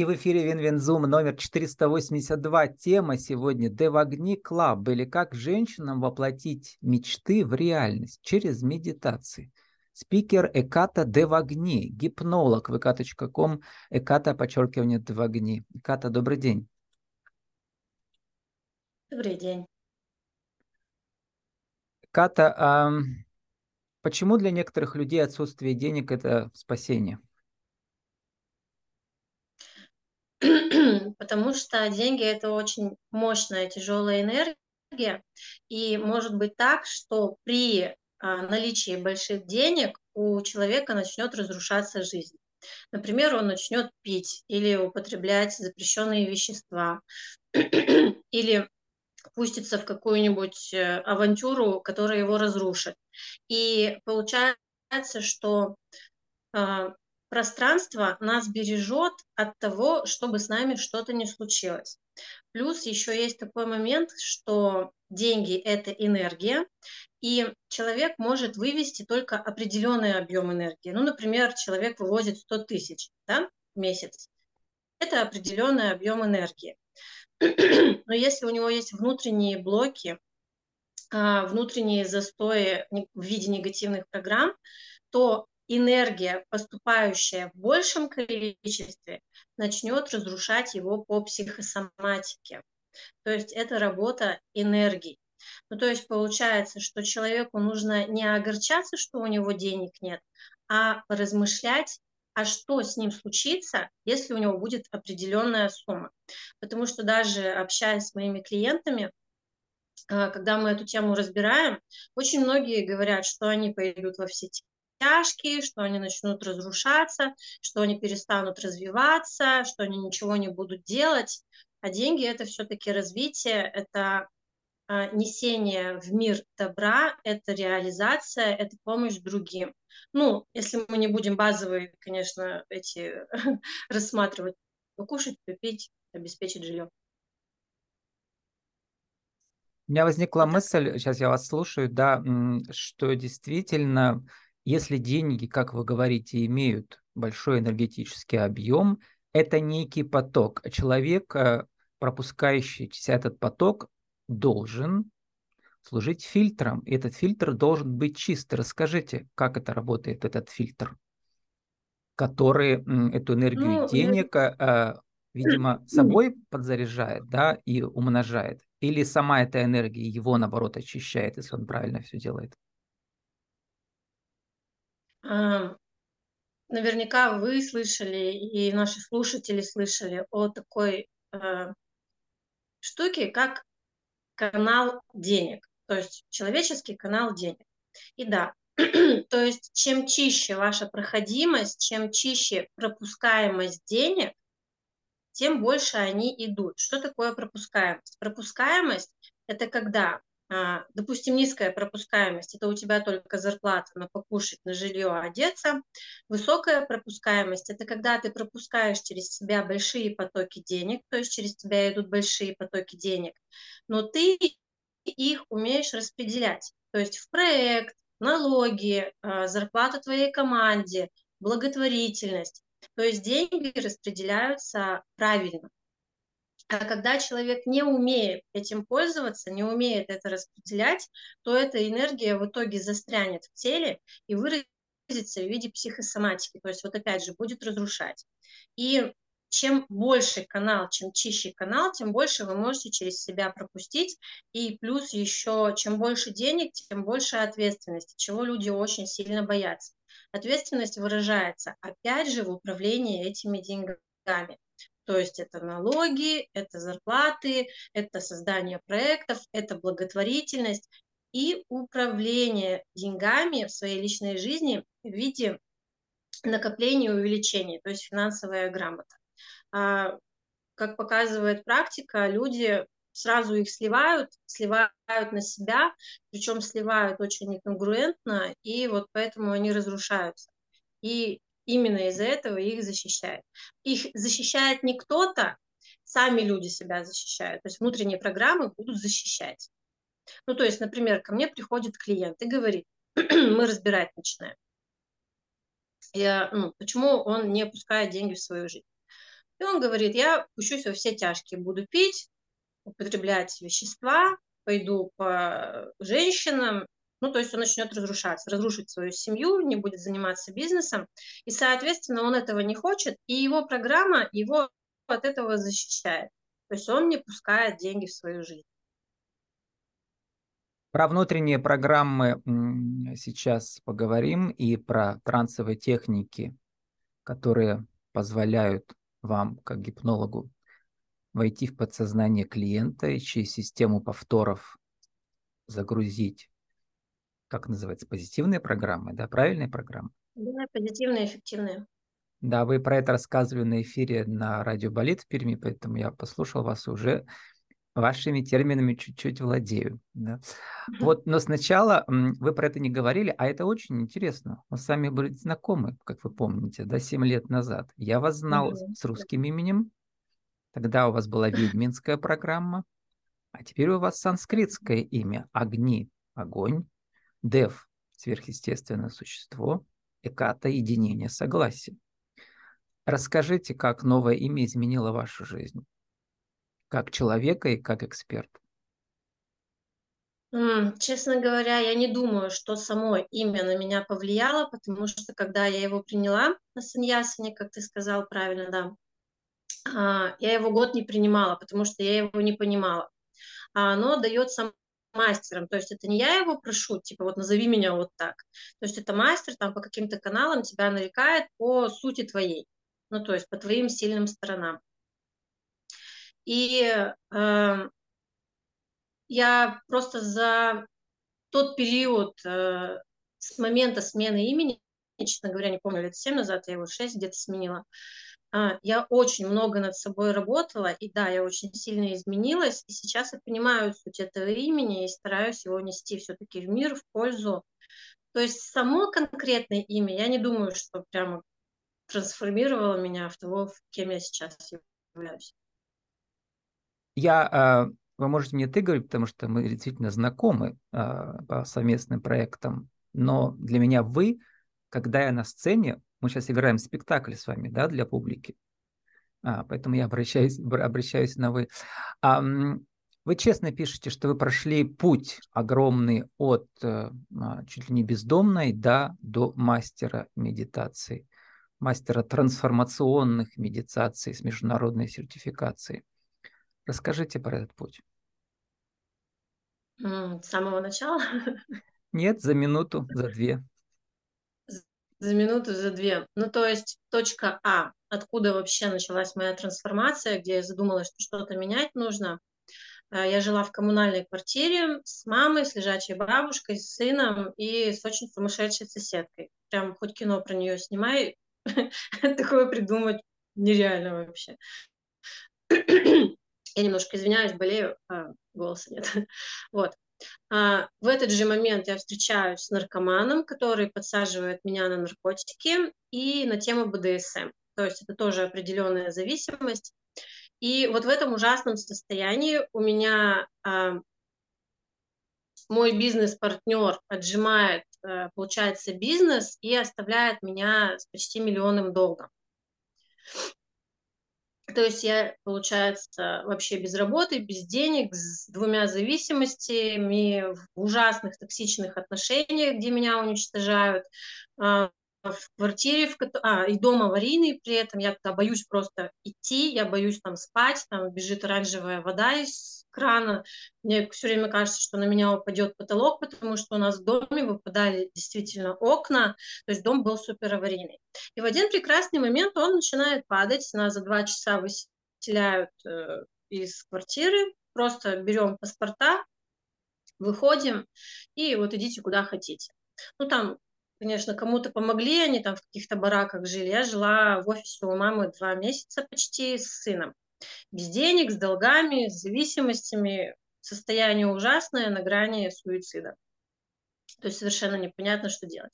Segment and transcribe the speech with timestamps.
[0.00, 2.68] И в эфире WinWinZoom номер 482.
[2.68, 9.52] Тема сегодня «Devagni Club» или «Как женщинам воплотить мечты в реальность через медитации».
[9.92, 13.60] Спикер Эката Девагни, гипнолог vk.com,
[13.90, 15.66] Эката, подчеркивание Девагни.
[15.74, 16.66] Эката, добрый день.
[19.10, 19.66] Добрый день.
[22.10, 22.90] Эката, а
[24.00, 27.18] почему для некоторых людей отсутствие денег– это спасение?
[31.20, 35.22] Потому что деньги– это очень мощная, тяжелая энергия,
[35.68, 42.36] и может быть так, что при а, наличии больших денег у человека начнет разрушаться жизнь.
[42.90, 47.00] Например, он начнет пить или употреблять запрещенные вещества,
[47.52, 48.66] или
[49.34, 52.94] пустится в какую-нибудь э, авантюру, которая его разрушит.
[53.48, 55.76] И получается, что
[56.54, 56.94] а,
[57.30, 61.98] пространство нас бережет от того, чтобы с нами что-то не случилось.
[62.52, 66.66] Плюс еще есть такой момент, что деньги– это энергия,
[67.22, 70.90] и человек может вывести только определенный объем энергии.
[70.90, 74.28] Ну, например, человек вывозит 100 тысяч да, в месяц.
[74.98, 76.76] Это определенный объем энергии.
[77.40, 80.18] Но если у него есть внутренние блоки,
[81.12, 84.52] а, внутренние застои в виде негативных программ,
[85.10, 89.20] то энергия, поступающая в большем количестве,
[89.56, 92.62] начнет разрушать его по психосоматике.
[93.22, 95.16] То есть это работа энергии.
[95.70, 100.20] Ну, то есть получается, что человеку нужно не огорчаться, что у него денег нет,
[100.68, 102.00] а размышлять,
[102.34, 106.10] а что с ним случится, если у него будет определенная сумма.
[106.58, 109.12] Потому что даже общаясь с моими клиентами,
[110.08, 111.80] а, когда мы эту тему разбираем,
[112.16, 114.48] очень многие говорят, что они пойдут во все
[115.00, 121.42] тяжкие, что они начнут разрушаться, что они перестанут развиваться, что они ничего не будут делать.
[121.80, 124.28] А деньги это все-таки развитие, это
[124.86, 129.74] а, несение в мир добра, это реализация, это помощь другим.
[130.12, 133.14] Ну, если мы не будем базовые, конечно, эти
[133.88, 134.54] рассматривать,
[134.96, 136.90] покушать, попить, обеспечить жилье.
[139.88, 142.22] У меня возникла мысль, сейчас я вас слушаю, да,
[142.70, 144.24] что действительно
[144.70, 149.00] если деньги, как вы говорите, имеют большой энергетический объем,
[149.32, 150.60] это некий поток.
[150.64, 151.66] А человек, э,
[151.98, 153.88] пропускающий этот поток,
[154.28, 155.10] должен
[155.82, 156.80] служить фильтром.
[156.80, 158.52] И этот фильтр должен быть чист.
[158.54, 160.96] Расскажите, как это работает, этот фильтр,
[162.14, 162.74] который
[163.12, 165.00] эту энергию ну, денег, я...
[165.34, 168.60] видимо, собой подзаряжает, да, и умножает.
[168.80, 172.54] Или сама эта энергия его, наоборот, очищает, если он правильно все делает.
[175.22, 181.72] Наверняка вы слышали и наши слушатели слышали о такой э,
[182.78, 183.64] штуке, как
[184.36, 187.66] канал денег, то есть человеческий канал денег.
[188.14, 194.32] И да, то есть чем чище ваша проходимость, чем чище пропускаемость денег,
[195.32, 196.78] тем больше они идут.
[196.78, 198.16] Что такое пропускаемость?
[198.18, 199.12] Пропускаемость–
[199.46, 200.20] это когда
[200.94, 205.82] допустим, низкая пропускаемость, это у тебя только зарплата на покушать, на жилье, одеться.
[206.28, 211.92] Высокая пропускаемость, это когда ты пропускаешь через себя большие потоки денег, то есть через тебя
[211.92, 213.34] идут большие потоки денег,
[213.86, 214.38] но ты
[215.04, 221.08] их умеешь распределять, то есть в проект, налоги, а, зарплата твоей команде,
[221.40, 222.62] благотворительность.
[222.96, 225.70] То есть деньги распределяются правильно.
[226.70, 231.10] А когда человек не умеет этим пользоваться, не умеет это распределять,
[231.42, 233.98] то эта энергия в итоге застрянет в теле
[234.28, 234.66] и выразится
[235.08, 238.24] в виде психосоматики, то есть вот опять же будет разрушать.
[238.76, 239.12] И
[239.48, 244.16] чем больше канал, чем чище канал, тем больше вы можете через себя пропустить.
[244.52, 249.92] И плюс еще, чем больше денег, тем больше ответственности, чего люди очень сильно боятся.
[250.30, 254.60] Ответственность выражается, опять же, в управлении этими деньгами.
[255.10, 260.88] То есть это налоги, это зарплаты, это создание проектов, это благотворительность
[261.32, 265.58] и управление деньгами в своей личной жизни в виде
[266.44, 269.16] накопления и увеличения, то есть финансовая грамота.
[269.72, 270.16] А,
[270.76, 275.92] как показывает практика, люди сразу их сливают, сливают на себя,
[276.30, 280.52] причем сливают очень неконгруентно, и вот поэтому они разрушаются.
[281.02, 281.40] И
[281.74, 283.42] именно из-за этого их защищает.
[283.82, 285.56] Их защищает не кто-то,
[286.04, 289.70] сами люди себя защищают, то есть внутренние программы будут защищать.
[290.46, 292.86] Ну, то есть, например, ко мне приходит клиент и говорит,
[293.16, 294.56] мы разбирать начинаем.
[296.12, 298.86] Я, ну, почему он не опускает деньги в свою жизнь?
[299.58, 302.28] И он говорит, я пущусь во все тяжкие, буду пить,
[302.84, 306.86] употреблять вещества, пойду по женщинам,
[307.20, 311.06] ну, то есть он начнет разрушаться, разрушить свою семью, не будет заниматься бизнесом,
[311.44, 314.70] и, соответственно, он этого не хочет, и его программа его
[315.06, 316.30] от этого защищает.
[316.68, 318.64] То есть он не пускает деньги в свою жизнь.
[320.92, 322.42] Про внутренние программы
[323.16, 326.56] сейчас поговорим и про трансовые техники,
[327.22, 330.50] которые позволяют вам, как гипнологу,
[331.32, 334.78] войти в подсознание клиента и через систему повторов
[335.68, 336.50] загрузить,
[337.50, 340.10] как называется, позитивные программы, да, правильные программы?
[340.36, 341.86] Да, позитивные, эффективные.
[342.40, 346.62] Да, вы про это рассказывали на эфире на радио Болит в Перми, поэтому я послушал
[346.62, 347.26] вас уже
[347.94, 350.00] вашими терминами чуть-чуть владею.
[350.14, 350.40] Да.
[351.00, 354.62] Вот, но сначала вы про это не говорили, а это очень интересно.
[354.70, 357.90] Мы с вами были знакомы, как вы помните, да, 7 лет назад.
[357.96, 358.94] Я вас знал mm-hmm.
[358.94, 359.90] с русским именем,
[360.72, 362.84] тогда у вас была ведьминская программа,
[363.50, 366.84] а теперь у вас санскритское имя– Огни, огонь,
[367.42, 369.84] Дев– сверхъестественное существо,
[370.22, 371.96] Эката– единение, согласие.
[373.06, 375.86] Расскажите, как новое имя изменило вашу жизнь?
[376.88, 378.50] Как человека и как эксперт?
[380.98, 385.80] Честно говоря, я не думаю, что само имя на меня повлияло, потому что когда я
[385.80, 388.96] его приняла на саньясане, как ты сказал правильно, да,
[389.94, 393.10] а, я его год не принимала, потому что я его не понимала.
[393.72, 394.72] А оно дается
[395.12, 398.36] мастером, то есть это не я его прошу, типа вот назови меня вот так,
[398.78, 402.66] то есть это мастер там по каким-то каналам тебя нарекает по сути твоей,
[403.10, 404.80] ну то есть по твоим сильным сторонам.
[406.44, 406.82] И
[407.32, 407.88] э,
[409.28, 410.86] я просто за
[411.50, 412.98] тот период э,
[413.38, 414.80] с момента смены имени,
[415.18, 417.82] честно говоря, не помню, лет 7 назад, я его 6 где-то сменила, э,
[418.52, 423.40] я очень много над собой работала, и да, я очень сильно изменилась, и сейчас я
[423.44, 427.62] понимаю суть этого имени и стараюсь его нести все-таки в мир, в пользу.
[428.32, 431.42] То есть само конкретное имя, я не думаю, что прямо
[432.06, 434.56] трансформировало меня в того, кем я сейчас
[435.14, 435.54] являюсь.
[437.14, 437.88] Я, а,
[438.18, 443.52] вы можете мне ты говорить, потому что мы действительно знакомы а, по совместным проектам, но
[443.58, 444.38] для меня вы,
[444.88, 448.56] когда я на сцене, мы сейчас играем спектакль с вами, да, для публики,
[449.42, 451.68] а, поэтому я обращаюсь, обращаюсь на вы.
[452.20, 452.42] А,
[453.24, 457.12] вы честно пишете, что вы прошли путь огромный от а,
[457.66, 461.26] чуть ли не бездомной да, до мастера медитации,
[461.78, 466.02] мастера трансформационных медитаций с международной сертификацией.
[466.86, 468.00] Расскажите про этот путь.
[469.98, 471.20] С самого начала?
[472.12, 473.62] Нет, за минуту, за две.
[475.20, 476.26] За минуту, за две.
[476.34, 481.56] Ну, то есть точка А, откуда вообще началась моя трансформация, где я задумалась, что что-то
[481.56, 482.40] менять нужно.
[483.10, 488.02] Э, я жила в коммунальной квартире с мамой, с лежачей бабушкой, с сыном и с
[488.04, 489.50] очень сумасшедшей соседкой.
[489.68, 491.36] Прям хоть кино про нее снимай,
[492.22, 493.20] такое придумать
[493.56, 494.56] нереально вообще.
[496.76, 499.06] Я немножко извиняюсь, болею, а голоса нет.
[499.72, 499.94] Вот.
[500.50, 506.46] А, в этот же момент я встречаюсь с наркоманом, который подсаживает меня на наркотики и
[506.46, 507.50] на тему БДСМ.
[507.76, 509.94] То есть это тоже определенная зависимость.
[510.60, 514.00] И вот в этом ужасном состоянии у меня а,
[515.68, 522.28] мой бизнес-партнер отжимает, а, получается, бизнес и оставляет меня с почти миллионным долгом.
[524.74, 531.96] То есть я, получается, вообще без работы, без денег, с двумя зависимостями, в ужасных токсичных
[531.96, 534.04] отношениях, где меня уничтожают,
[534.58, 534.90] а,
[535.22, 539.84] в квартире, в, а, и дом аварийный при этом, я туда боюсь просто идти, я
[539.84, 543.44] боюсь там спать, там бежит оранжевая вода из крана,
[543.82, 547.44] мне все время кажется, что на меня упадет потолок, потому что у нас в доме
[547.44, 551.00] выпадали действительно окна, то есть дом был супер аварийный.
[551.34, 556.84] И в один прекрасный момент он начинает падать, нас за два часа выселяют э, из
[556.84, 559.24] квартиры, просто берем паспорта,
[560.18, 560.86] выходим,
[561.34, 562.72] и вот идите куда хотите.
[563.18, 563.58] Ну, там
[564.00, 566.68] конечно, кому-то помогли, они там в каких-то бараках жили.
[566.68, 570.14] Я жила в офисе у мамы два месяца почти с сыном.
[570.72, 573.34] Без денег, с долгами, с зависимостями.
[573.60, 576.14] Состояние ужасное, на грани суицида.
[577.20, 578.72] То есть совершенно непонятно, что делать.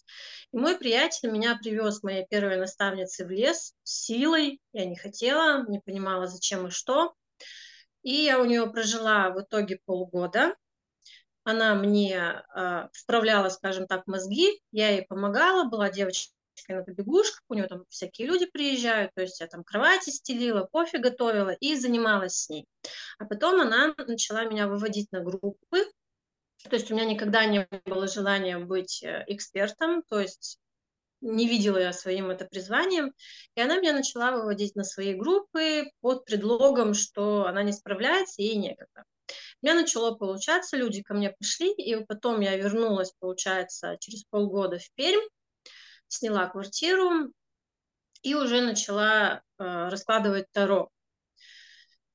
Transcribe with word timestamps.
И 0.53 0.59
мой 0.59 0.79
приятель 0.79 1.31
меня 1.31 1.57
привез 1.57 2.03
моей 2.03 2.25
первой 2.29 2.57
наставнице 2.57 3.25
в 3.25 3.31
лес 3.31 3.75
силой. 3.83 4.61
Я 4.73 4.85
не 4.85 4.97
хотела, 4.97 5.69
не 5.69 5.81
понимала, 5.81 6.29
зачем 6.29 6.69
и 6.69 6.71
что. 6.71 7.15
И 8.03 8.13
я 8.13 8.39
у 8.39 8.45
нее 8.45 8.71
прожила 8.71 9.31
в 9.31 9.41
итоге 9.41 9.81
полгода 9.85 10.55
она 11.47 11.77
мне 11.77 12.43
э, 12.57 12.89
вправляла, 12.93 13.51
скажем 13.51 13.87
так, 13.87 14.09
мозги, 14.09 14.61
я 14.73 14.91
ей 14.91 15.07
помогала, 15.07 15.69
была 15.69 15.91
девочка 15.91 16.33
на 16.69 16.83
побегушках, 16.83 17.43
у 17.49 17.55
нее 17.55 17.67
там 17.67 17.85
всякие 17.89 18.29
люди 18.29 18.47
приезжают, 18.47 19.13
то 19.15 19.23
есть 19.23 19.41
я 19.41 19.47
там 19.47 19.65
кровати 19.65 20.11
стелила, 20.11 20.67
кофе 20.71 20.99
готовила 20.99 21.51
и 21.51 21.77
занималась 21.77 22.37
с 22.37 22.49
ней. 22.49 22.67
А 23.19 23.25
потом 23.25 23.61
она 23.61 23.95
начала 23.97 24.45
меня 24.45 24.67
выводить 24.67 25.11
на 25.13 25.21
группы, 25.21 25.85
то 26.69 26.75
есть 26.75 26.91
у 26.91 26.95
меня 26.95 27.05
никогда 27.05 27.45
не 27.47 27.69
было 27.85 28.09
желания 28.09 28.59
быть 28.59 29.03
э, 29.03 29.25
экспертом, 29.29 30.03
то 30.09 30.21
есть 30.21 30.59
не 31.21 31.49
видела 31.49 31.79
я 31.79 31.93
своим 31.93 32.31
это 32.31 32.45
призванием, 32.45 33.13
и 33.55 33.61
она 33.61 33.79
меня 33.79 33.93
начала 33.93 34.33
выводить 34.33 34.77
на 34.77 34.85
свои 34.85 35.15
группы 35.15 35.91
под 36.01 36.25
предлогом, 36.25 36.95
что 36.95 37.47
она 37.47 37.63
не 37.63 37.73
справляется 37.73 38.43
и 38.43 38.57
некогда. 38.57 39.05
У 39.63 39.67
меня 39.67 39.75
начало 39.75 40.15
получаться, 40.15 40.77
люди 40.77 41.03
ко 41.03 41.15
мне 41.15 41.31
пришли, 41.31 41.73
и 41.73 42.05
потом 42.05 42.41
я 42.41 42.57
вернулась, 42.57 43.13
получается, 43.19 43.97
через 43.99 44.25
полгода 44.25 44.79
в 44.79 44.89
Пермь, 44.95 45.27
сняла 46.09 46.47
квартиру 46.49 47.33
и 48.23 48.35
уже 48.35 48.63
начала 48.63 49.43
э, 49.59 49.89
раскладывать 49.89 50.47
таро. 50.53 50.91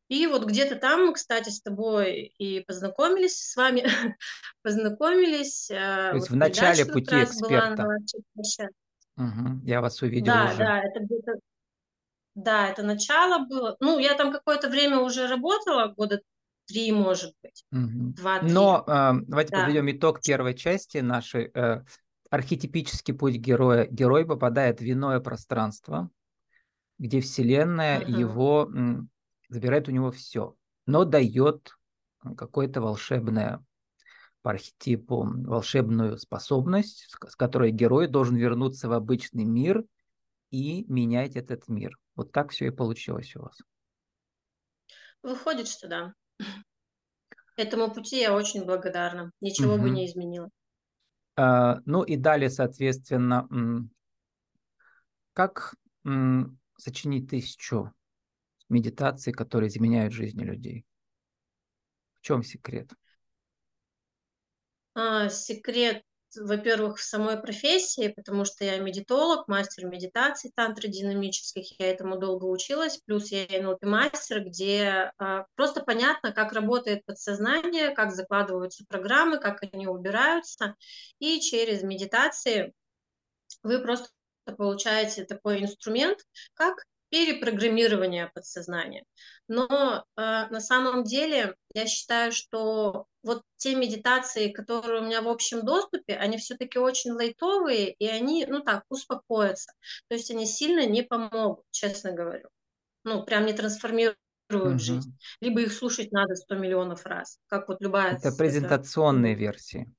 И 0.07 0.27
вот 0.27 0.45
где-то 0.45 0.75
там, 0.75 1.13
кстати, 1.13 1.49
с 1.49 1.61
тобой 1.61 2.33
и 2.37 2.59
познакомились, 2.61 3.37
с 3.37 3.55
вами 3.55 3.85
познакомились. 4.61 5.71
Э, 5.71 6.09
То 6.11 6.15
есть 6.15 6.29
вот 6.29 6.35
в 6.35 6.39
начале 6.39 6.85
пути 6.85 7.23
эксперта. 7.23 7.87
Угу, 9.17 9.65
я 9.65 9.81
вас 9.81 10.01
увидел 10.01 10.33
да, 10.33 10.45
уже. 10.45 10.57
Да, 10.57 10.79
это 10.79 10.99
где-то 11.01 11.33
да, 12.35 12.69
это 12.69 12.83
начало 12.83 13.45
было. 13.45 13.75
Ну, 13.79 13.99
я 13.99 14.15
там 14.15 14.31
какое-то 14.31 14.69
время 14.69 14.99
уже 14.99 15.27
работала, 15.27 15.93
года 15.93 16.21
три, 16.65 16.91
может 16.91 17.33
быть. 17.43 17.65
Угу. 17.71 18.13
Два-три. 18.15 18.51
Но 18.51 18.83
э, 18.87 19.11
давайте 19.27 19.51
да. 19.51 19.59
подведем 19.65 19.91
итог 19.91 20.21
первой 20.21 20.55
части 20.55 20.99
нашей. 20.99 21.51
Э, 21.53 21.83
архетипический 22.31 23.13
путь 23.13 23.35
героя. 23.35 23.85
Герой 23.85 24.25
попадает 24.25 24.79
в 24.79 24.89
иное 24.89 25.19
пространство, 25.19 26.09
где 26.97 27.19
Вселенная 27.19 28.01
угу. 28.01 28.11
его 28.11 28.71
забирает 29.49 29.89
у 29.89 29.91
него 29.91 30.11
все, 30.11 30.55
но 30.87 31.03
дает 31.03 31.75
какое-то 32.37 32.81
волшебное 32.81 33.63
по 34.41 34.51
архетипу 34.51 35.23
волшебную 35.23 36.17
способность, 36.17 37.13
с 37.27 37.35
которой 37.35 37.71
герой 37.71 38.07
должен 38.07 38.37
вернуться 38.37 38.87
в 38.87 38.93
обычный 38.93 39.43
мир 39.43 39.83
и 40.49 40.85
менять 40.87 41.35
этот 41.35 41.67
мир. 41.67 41.97
Вот 42.15 42.31
так 42.31 42.51
все 42.51 42.67
и 42.67 42.71
получилось 42.71 43.35
у 43.35 43.41
вас. 43.41 43.57
Выходит, 45.21 45.67
что 45.67 45.87
да. 45.87 46.13
Этому 47.57 47.93
пути 47.93 48.21
я 48.21 48.33
очень 48.33 48.65
благодарна. 48.65 49.31
Ничего 49.41 49.73
угу. 49.73 49.83
бы 49.83 49.89
не 49.89 50.07
изменила. 50.07 50.49
А, 51.43 51.81
ну 51.87 52.03
и 52.03 52.17
далее, 52.17 52.51
соответственно, 52.51 53.47
как 55.33 55.73
сочинить 56.77 57.29
тысячу 57.29 57.91
медитаций, 58.69 59.33
которые 59.33 59.69
изменяют 59.69 60.13
жизни 60.13 60.43
людей? 60.43 60.85
В 62.19 62.21
чем 62.21 62.43
секрет? 62.43 62.91
А, 64.93 65.29
секрет, 65.29 66.03
во-первых, 66.35 66.97
в 66.97 67.03
самой 67.03 67.39
профессии, 67.41 68.07
потому 68.09 68.45
что 68.45 68.63
я 68.63 68.77
медитолог, 68.77 69.47
мастер 69.47 69.85
медитации 69.85 70.51
тантры 70.55 70.87
динамических, 70.87 71.79
я 71.79 71.91
этому 71.91 72.17
долго 72.17 72.45
училась, 72.45 72.97
плюс 73.05 73.31
я 73.31 73.45
NLP-мастер, 73.45 74.43
где 74.43 75.11
а, 75.17 75.45
просто 75.55 75.81
понятно, 75.81 76.31
как 76.31 76.53
работает 76.53 77.05
подсознание, 77.05 77.93
как 77.95 78.13
закладываются 78.13 78.85
программы, 78.87 79.39
как 79.39 79.63
они 79.73 79.87
убираются, 79.87 80.75
и 81.19 81.39
через 81.39 81.83
медитации 81.83 82.73
вы 83.63 83.79
просто 83.79 84.09
получаете 84.57 85.25
такой 85.25 85.61
инструмент, 85.61 86.19
как 86.53 86.83
перепрограммирование 87.11 88.31
подсознания. 88.33 89.03
Но 89.47 90.05
э, 90.15 90.21
на 90.21 90.61
самом 90.61 91.03
деле 91.03 91.55
я 91.73 91.85
считаю, 91.85 92.31
что 92.31 93.05
вот 93.21 93.43
те 93.57 93.75
медитации, 93.75 94.49
которые 94.49 95.01
у 95.01 95.05
меня 95.05 95.21
в 95.21 95.27
общем 95.27 95.63
доступе, 95.63 96.15
они 96.15 96.37
все-таки 96.37 96.79
очень 96.79 97.11
лайтовые, 97.11 97.91
и 97.91 98.07
они, 98.07 98.45
ну 98.47 98.61
так, 98.61 98.85
успокоятся. 98.89 99.73
То 100.07 100.15
есть 100.15 100.31
они 100.31 100.45
сильно 100.45 100.87
не 100.87 101.03
помогут, 101.03 101.65
честно 101.69 102.13
говорю. 102.13 102.47
Ну, 103.03 103.23
прям 103.23 103.45
не 103.45 103.53
трансформируют 103.53 104.17
угу. 104.49 104.79
жизнь. 104.79 105.17
Либо 105.41 105.61
их 105.61 105.73
слушать 105.73 106.13
надо 106.13 106.35
100 106.35 106.55
миллионов 106.55 107.05
раз, 107.05 107.39
как 107.47 107.67
вот 107.67 107.81
любая... 107.81 108.15
Это 108.15 108.31
презентационные 108.31 109.33
это... 109.33 109.41
версии. 109.41 109.93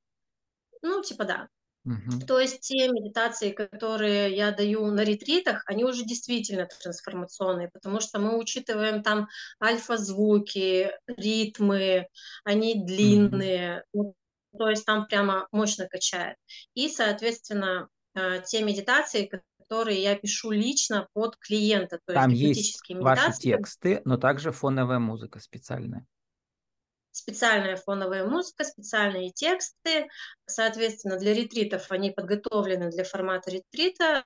Ну, 0.80 1.02
типа 1.02 1.24
да. 1.24 1.48
Угу. 1.84 2.26
То 2.26 2.38
есть 2.38 2.60
те 2.60 2.88
медитации, 2.88 3.50
которые 3.50 4.34
я 4.36 4.52
даю 4.52 4.86
на 4.86 5.02
ретритах, 5.02 5.64
они 5.66 5.84
уже 5.84 6.04
действительно 6.04 6.68
трансформационные, 6.80 7.70
потому 7.72 8.00
что 8.00 8.20
мы 8.20 8.38
учитываем 8.38 9.02
там 9.02 9.28
альфа-звуки, 9.60 10.92
ритмы, 11.06 12.06
они 12.44 12.84
длинные, 12.84 13.84
угу. 13.92 14.14
то 14.56 14.68
есть 14.68 14.84
там 14.84 15.06
прямо 15.06 15.48
мощно 15.50 15.88
качает. 15.88 16.36
И, 16.74 16.88
соответственно, 16.88 17.88
э, 18.14 18.42
те 18.46 18.62
медитации, 18.62 19.28
которые 19.68 20.02
я 20.02 20.14
пишу 20.14 20.52
лично 20.52 21.08
под 21.14 21.36
клиента, 21.36 21.98
то 22.06 22.14
там 22.14 22.30
есть, 22.30 22.80
есть 22.88 23.02
ваши 23.02 23.32
тексты, 23.32 24.02
но 24.04 24.18
также 24.18 24.52
фоновая 24.52 25.00
музыка 25.00 25.40
специальная 25.40 26.06
специальная 27.12 27.76
фоновая 27.76 28.26
музыка, 28.26 28.64
специальные 28.64 29.30
тексты. 29.30 30.08
Соответственно, 30.46 31.18
для 31.18 31.34
ретритов 31.34 31.92
они 31.92 32.10
подготовлены 32.10 32.90
для 32.90 33.04
формата 33.04 33.50
ретрита. 33.50 34.24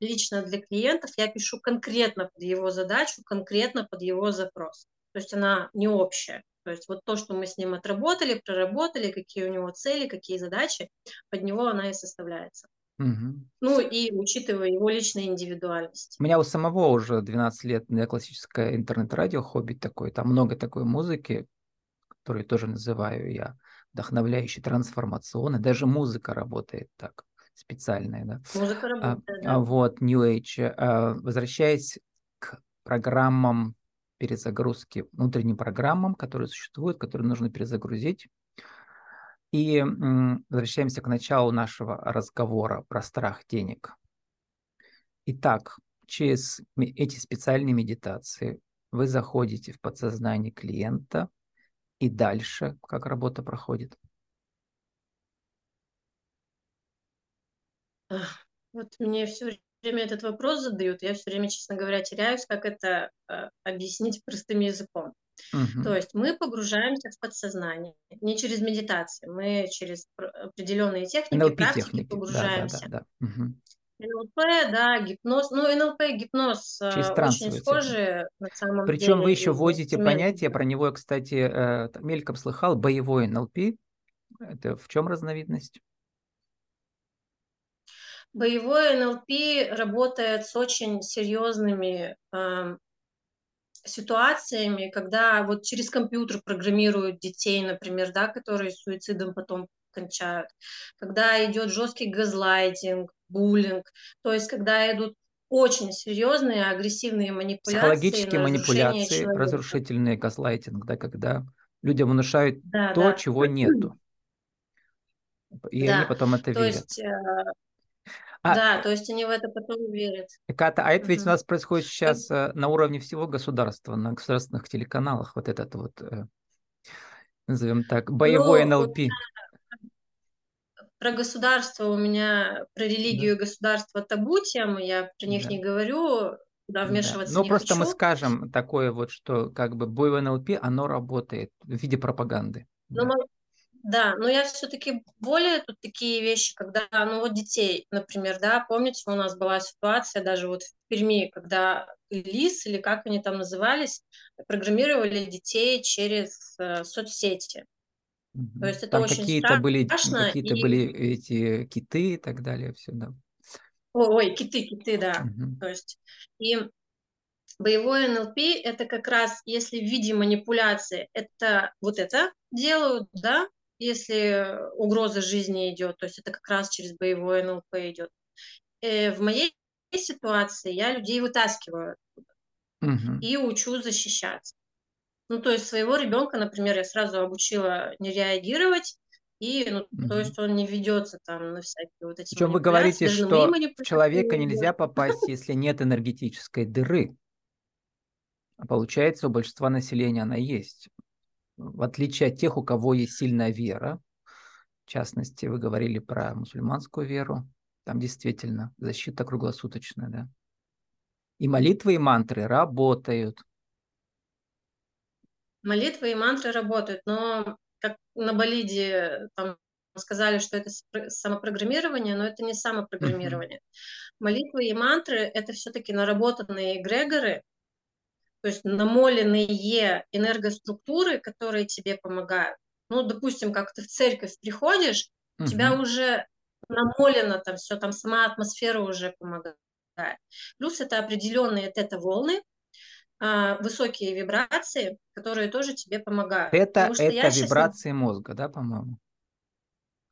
Лично 0.00 0.42
для 0.42 0.60
клиентов 0.60 1.10
я 1.16 1.28
пишу 1.28 1.60
конкретно 1.60 2.30
под 2.32 2.42
его 2.42 2.70
задачу, 2.70 3.22
конкретно 3.24 3.86
под 3.88 4.02
его 4.02 4.32
запрос. 4.32 4.86
То 5.12 5.18
есть 5.18 5.34
она 5.34 5.70
не 5.72 5.88
общая. 5.88 6.42
То 6.64 6.72
есть 6.72 6.88
вот 6.88 7.00
то, 7.04 7.16
что 7.16 7.34
мы 7.34 7.46
с 7.46 7.56
ним 7.56 7.74
отработали, 7.74 8.42
проработали, 8.44 9.10
какие 9.10 9.44
у 9.44 9.52
него 9.52 9.70
цели, 9.70 10.08
какие 10.08 10.38
задачи, 10.38 10.90
под 11.30 11.42
него 11.42 11.66
она 11.66 11.90
и 11.90 11.94
составляется. 11.94 12.68
Угу. 12.98 13.46
Ну 13.60 13.80
и 13.80 14.12
учитывая 14.12 14.68
его 14.68 14.88
личную 14.88 15.28
индивидуальность. 15.28 16.16
У 16.18 16.24
меня 16.24 16.38
у 16.38 16.42
самого 16.42 16.88
уже 16.88 17.22
12 17.22 17.64
лет 17.64 17.84
классическое 18.08 18.74
интернет-радио, 18.74 19.42
хобби 19.42 19.74
такое, 19.74 20.10
там 20.10 20.28
много 20.28 20.56
такой 20.56 20.84
музыки, 20.84 21.46
который 22.28 22.42
тоже 22.42 22.66
называю 22.66 23.32
я 23.32 23.56
вдохновляющий, 23.94 24.60
трансформационный. 24.60 25.60
Даже 25.60 25.86
музыка 25.86 26.34
работает 26.34 26.90
так, 26.98 27.24
специальная. 27.54 28.26
Да? 28.26 28.42
Музыка 28.54 28.86
а, 28.86 28.88
работает, 28.90 29.38
а, 29.40 29.42
да. 29.42 29.58
Вот, 29.60 30.02
New 30.02 30.22
Age. 30.22 30.74
А, 30.76 31.14
возвращаясь 31.14 31.98
к 32.38 32.60
программам 32.84 33.74
перезагрузки, 34.18 35.06
внутренним 35.12 35.56
программам, 35.56 36.14
которые 36.14 36.48
существуют, 36.48 36.98
которые 36.98 37.26
нужно 37.26 37.48
перезагрузить. 37.48 38.28
И 39.50 39.82
возвращаемся 40.50 41.00
к 41.00 41.06
началу 41.06 41.50
нашего 41.50 41.96
разговора 41.96 42.84
про 42.88 43.00
страх 43.00 43.40
денег. 43.48 43.94
Итак, 45.24 45.78
через 46.06 46.60
эти 46.76 47.18
специальные 47.18 47.72
медитации 47.72 48.60
вы 48.92 49.06
заходите 49.06 49.72
в 49.72 49.80
подсознание 49.80 50.52
клиента, 50.52 51.30
и 51.98 52.08
дальше 52.08 52.76
как 52.82 53.06
работа 53.06 53.42
проходит? 53.42 53.96
Вот 58.72 58.94
мне 58.98 59.26
все 59.26 59.58
время 59.82 60.04
этот 60.04 60.22
вопрос 60.22 60.62
задают, 60.62 61.02
я 61.02 61.14
все 61.14 61.30
время, 61.30 61.48
честно 61.48 61.76
говоря, 61.76 62.00
теряюсь, 62.00 62.46
как 62.46 62.64
это 62.64 63.10
э, 63.28 63.50
объяснить 63.64 64.22
простым 64.24 64.60
языком. 64.60 65.14
Угу. 65.52 65.84
То 65.84 65.94
есть 65.94 66.14
мы 66.14 66.36
погружаемся 66.36 67.10
в 67.10 67.18
подсознание 67.20 67.94
не 68.20 68.36
через 68.36 68.60
медитацию, 68.60 69.32
мы 69.32 69.68
через 69.70 70.06
определенные 70.16 71.06
техники, 71.06 71.40
NLP 71.40 71.56
практики 71.56 71.84
техники. 71.84 72.08
погружаемся. 72.08 72.88
Да, 72.88 72.88
да, 72.88 72.98
да, 72.98 73.06
да. 73.20 73.26
Угу. 73.26 73.54
НЛП, 73.98 74.36
да, 74.70 75.00
гипноз. 75.00 75.50
Ну, 75.50 75.62
НЛП 75.74 76.02
и 76.02 76.16
гипноз 76.16 76.80
э, 76.80 76.88
очень 76.88 77.52
схожи 77.52 78.28
на 78.38 78.48
самом 78.54 78.86
Причем 78.86 78.98
деле. 78.98 79.14
Причем 79.14 79.22
вы 79.22 79.30
еще 79.30 79.52
вводите 79.52 79.98
понятие, 79.98 80.50
про 80.50 80.64
него 80.64 80.86
я, 80.86 80.92
кстати, 80.92 81.34
э, 81.34 81.88
мельком 82.00 82.36
слыхал, 82.36 82.76
боевой 82.76 83.26
НЛП. 83.26 83.76
Это 84.40 84.76
в 84.76 84.86
чем 84.88 85.08
разновидность? 85.08 85.80
Боевой 88.32 88.94
НЛП 88.96 89.76
работает 89.76 90.46
с 90.46 90.54
очень 90.54 91.02
серьезными 91.02 92.16
э, 92.32 92.76
ситуациями, 93.84 94.90
когда 94.90 95.42
вот 95.42 95.64
через 95.64 95.90
компьютер 95.90 96.40
программируют 96.44 97.18
детей, 97.18 97.62
например, 97.62 98.12
да, 98.12 98.28
которые 98.28 98.70
суицидом 98.70 99.34
потом 99.34 99.66
кончают, 99.92 100.48
когда 100.98 101.44
идет 101.44 101.70
жесткий 101.70 102.06
газлайтинг, 102.06 103.12
буллинг, 103.28 103.92
то 104.22 104.32
есть 104.32 104.48
когда 104.48 104.90
идут 104.92 105.14
очень 105.48 105.92
серьезные 105.92 106.66
агрессивные 106.66 107.32
манипуляции. 107.32 107.78
Психологические 107.78 108.40
манипуляции, 108.40 109.22
человека. 109.22 109.38
разрушительный 109.38 110.16
газлайтинг, 110.16 110.84
да, 110.84 110.96
когда 110.96 111.46
людям 111.82 112.10
внушают 112.10 112.60
да, 112.64 112.92
то, 112.92 113.02
да. 113.02 113.12
чего 113.14 113.46
нету. 113.46 113.98
И 115.70 115.86
да. 115.86 115.98
они 115.98 116.06
потом 116.06 116.34
это 116.34 116.52
то 116.52 116.60
верят. 116.60 116.74
Есть, 116.74 116.98
э... 116.98 117.10
А, 118.42 118.54
да, 118.54 118.82
то 118.82 118.90
есть 118.90 119.08
они 119.10 119.24
в 119.24 119.30
это 119.30 119.48
потом 119.48 119.90
верят. 119.90 120.28
Ката, 120.56 120.82
а 120.84 120.92
это 120.92 121.06
ведь 121.08 121.22
у 121.22 121.26
нас 121.26 121.42
происходит 121.42 121.86
сейчас 121.86 122.30
э, 122.30 122.52
на 122.54 122.68
уровне 122.68 123.00
всего 123.00 123.26
государства, 123.26 123.96
на 123.96 124.12
государственных 124.12 124.68
телеканалах, 124.68 125.34
вот 125.34 125.48
этот 125.48 125.74
вот, 125.74 126.00
э, 126.00 126.26
назовем 127.46 127.82
так, 127.84 128.12
боевой 128.12 128.64
Ну, 128.64 128.82
НЛП. 128.82 128.98
Про 130.98 131.12
государство 131.12 131.86
у 131.88 131.96
меня, 131.96 132.64
про 132.74 132.84
Да, 132.84 132.90
религию 132.90 133.34
и 133.34 133.38
государство 133.38 134.02
табу 134.02 134.40
темы, 134.40 134.84
я 134.84 135.10
про 135.18 135.26
них 135.26 135.44
да, 135.44 135.50
не 135.50 135.58
говорю, 135.58 136.36
туда 136.66 136.84
да. 136.84 136.86
вмешиваться 136.86 137.34
Но 137.34 137.42
не 137.42 137.48
просто 137.48 137.74
мы 137.74 137.84
хочу. 137.84 137.92
скажем 137.92 138.50
такое 138.50 138.92
вот, 138.92 139.10
что 139.10 139.50
как 139.50 139.76
бы 139.76 139.86
боевой 139.86 140.22
НЛП, 140.22 140.50
оно 140.60 140.86
работает 140.86 141.50
в 141.62 141.70
виде 141.70 141.96
пропаганды. 141.96 142.66
Но 142.90 143.04
Да. 143.04 143.08
мы- 143.08 143.26
Да, 143.84 144.16
но 144.16 144.28
я 144.28 144.44
все-таки 144.44 145.02
более 145.20 145.60
тут 145.60 145.76
такие 145.80 146.20
вещи, 146.20 146.54
когда, 146.54 146.88
ну 146.92 147.20
вот 147.20 147.32
детей, 147.32 147.86
например, 147.90 148.38
да, 148.40 148.64
помните, 148.68 149.02
у 149.06 149.14
нас 149.14 149.36
была 149.36 149.60
ситуация 149.60 150.22
даже 150.22 150.48
вот 150.48 150.62
в 150.64 150.72
Перми, 150.88 151.30
когда 151.32 151.86
ЛИС 152.10 152.66
или 152.66 152.78
как 152.78 153.06
они 153.06 153.22
там 153.22 153.38
назывались, 153.38 154.02
программировали 154.46 155.24
детей 155.26 155.82
через 155.82 156.56
э, 156.58 156.84
соцсети. 156.84 157.64
То 158.60 158.66
есть 158.66 158.82
это 158.82 158.92
Там 158.92 159.02
очень 159.02 159.16
какие-то 159.16 159.56
были, 159.56 159.84
какие-то 159.84 160.54
И... 160.54 160.62
были 160.62 160.92
эти 160.92 161.64
киты 161.66 162.14
и 162.14 162.16
так 162.16 162.42
далее, 162.42 162.72
все, 162.72 162.92
да. 162.92 163.12
Ой, 163.92 164.06
ой, 164.08 164.34
киты, 164.34 164.62
киты, 164.62 164.98
да. 164.98 165.24
Мгм. 165.24 165.58
То 165.58 165.68
есть 165.68 165.98
и 166.38 166.58
боевой 167.58 168.08
НЛП 168.08 168.38
это 168.62 168.84
как 168.84 169.08
раз, 169.08 169.42
если 169.44 169.80
в 169.80 169.84
виде 169.84 170.14
манипуляции, 170.14 171.08
это 171.12 171.72
вот 171.80 171.98
это 171.98 172.32
делают, 172.52 173.08
да, 173.12 173.48
если 173.78 174.58
угроза 174.74 175.20
жизни 175.20 175.72
идет, 175.72 175.96
то 175.98 176.06
есть 176.06 176.18
это 176.18 176.30
как 176.30 176.46
раз 176.48 176.70
через 176.70 176.96
боевой 176.96 177.42
НЛП 177.42 177.74
идет. 177.74 178.10
Э, 178.80 179.12
в 179.12 179.20
моей 179.20 179.54
ситуации 179.94 180.72
я 180.72 180.92
людей 180.92 181.20
вытаскиваю 181.20 181.96
Мгм. 182.80 183.20
и 183.20 183.36
учу 183.36 183.82
защищаться. 183.82 184.54
Ну, 185.28 185.40
то 185.42 185.50
есть 185.50 185.66
своего 185.68 185.96
ребенка, 185.96 186.38
например, 186.38 186.76
я 186.76 186.84
сразу 186.84 187.20
обучила 187.20 187.92
не 187.98 188.10
реагировать, 188.12 188.96
и, 189.40 189.68
ну, 189.70 189.86
то 190.06 190.18
Мгм. 190.18 190.18
есть 190.18 190.38
он 190.38 190.54
не 190.56 190.66
ведется 190.66 191.18
там 191.24 191.52
на 191.52 191.60
всякие 191.60 192.08
вот 192.08 192.18
эти 192.18 192.34
Причем 192.34 192.52
вы 192.52 192.60
говорите, 192.60 193.08
что 193.08 193.58
в 193.76 193.82
человека 193.82 194.36
не 194.36 194.44
нельзя 194.46 194.72
попасть, 194.72 195.28
если 195.28 195.54
нет 195.54 195.80
энергетической 195.80 196.66
дыры. 196.66 197.16
А 198.58 198.66
получается, 198.66 199.28
у 199.28 199.30
большинства 199.30 199.70
населения 199.70 200.22
она 200.22 200.34
есть. 200.36 200.88
В 201.56 201.82
отличие 201.82 202.30
от 202.30 202.38
тех, 202.38 202.56
у 202.56 202.64
кого 202.64 202.94
есть 202.94 203.16
сильная 203.16 203.50
вера, 203.52 204.00
в 204.86 204.90
частности, 204.90 205.46
вы 205.46 205.58
говорили 205.58 205.98
про 206.00 206.34
мусульманскую 206.34 207.06
веру, 207.06 207.48
там 207.84 208.00
действительно 208.00 208.74
защита 208.78 209.24
круглосуточная, 209.24 210.08
да. 210.08 210.28
И 211.40 211.46
молитвы 211.48 211.94
и 211.94 211.98
мантры 211.98 212.46
работают. 212.48 213.38
Молитвы 215.62 216.12
и 216.12 216.14
мантры 216.14 216.52
работают, 216.52 217.02
но 217.06 217.58
как 217.80 217.96
на 218.14 218.32
Болиде 218.32 219.28
там 219.34 219.56
сказали, 219.96 220.38
что 220.38 220.56
это 220.56 220.70
самопрограммирование, 221.08 222.14
но 222.14 222.26
это 222.26 222.44
не 222.44 222.54
самопрограммирование. 222.54 223.60
Молитвы 224.20 224.66
и 224.66 224.72
мантры– 224.72 225.18
это 225.34 225.52
все-таки 225.52 225.92
наработанные 225.92 226.80
эгрегоры, 226.80 227.42
то 228.40 228.48
есть 228.48 228.64
намоленные 228.64 230.04
энергоструктуры, 230.12 231.18
которые 231.18 231.66
тебе 231.66 231.96
помогают. 231.96 232.56
Ну, 232.88 233.02
допустим, 233.02 233.52
как 233.52 233.72
ты 233.72 233.82
в 233.82 233.88
церковь 233.88 234.38
приходишь, 234.40 235.08
у 235.38 235.46
тебя 235.46 235.72
уже 235.72 236.26
намолено 236.68 237.38
там 237.38 237.56
все, 237.56 237.76
там 237.76 237.92
сама 237.92 238.26
атмосфера 238.26 238.80
уже 238.80 239.14
помогает. 239.18 239.56
Плюс 240.58 240.80
это 240.80 240.98
определенные 240.98 241.70
тета-волны, 241.70 242.42
высокие 243.20 244.14
вибрации, 244.14 244.98
которые 245.14 245.48
тоже 245.48 245.74
тебе 245.74 245.98
помогают. 245.98 246.54
Это, 246.54 246.80
это 246.98 247.12
я 247.12 247.30
сейчас 247.30 247.44
вибрации 247.44 247.92
мозга, 247.92 248.34
да, 248.34 248.48
по-моему? 248.48 248.98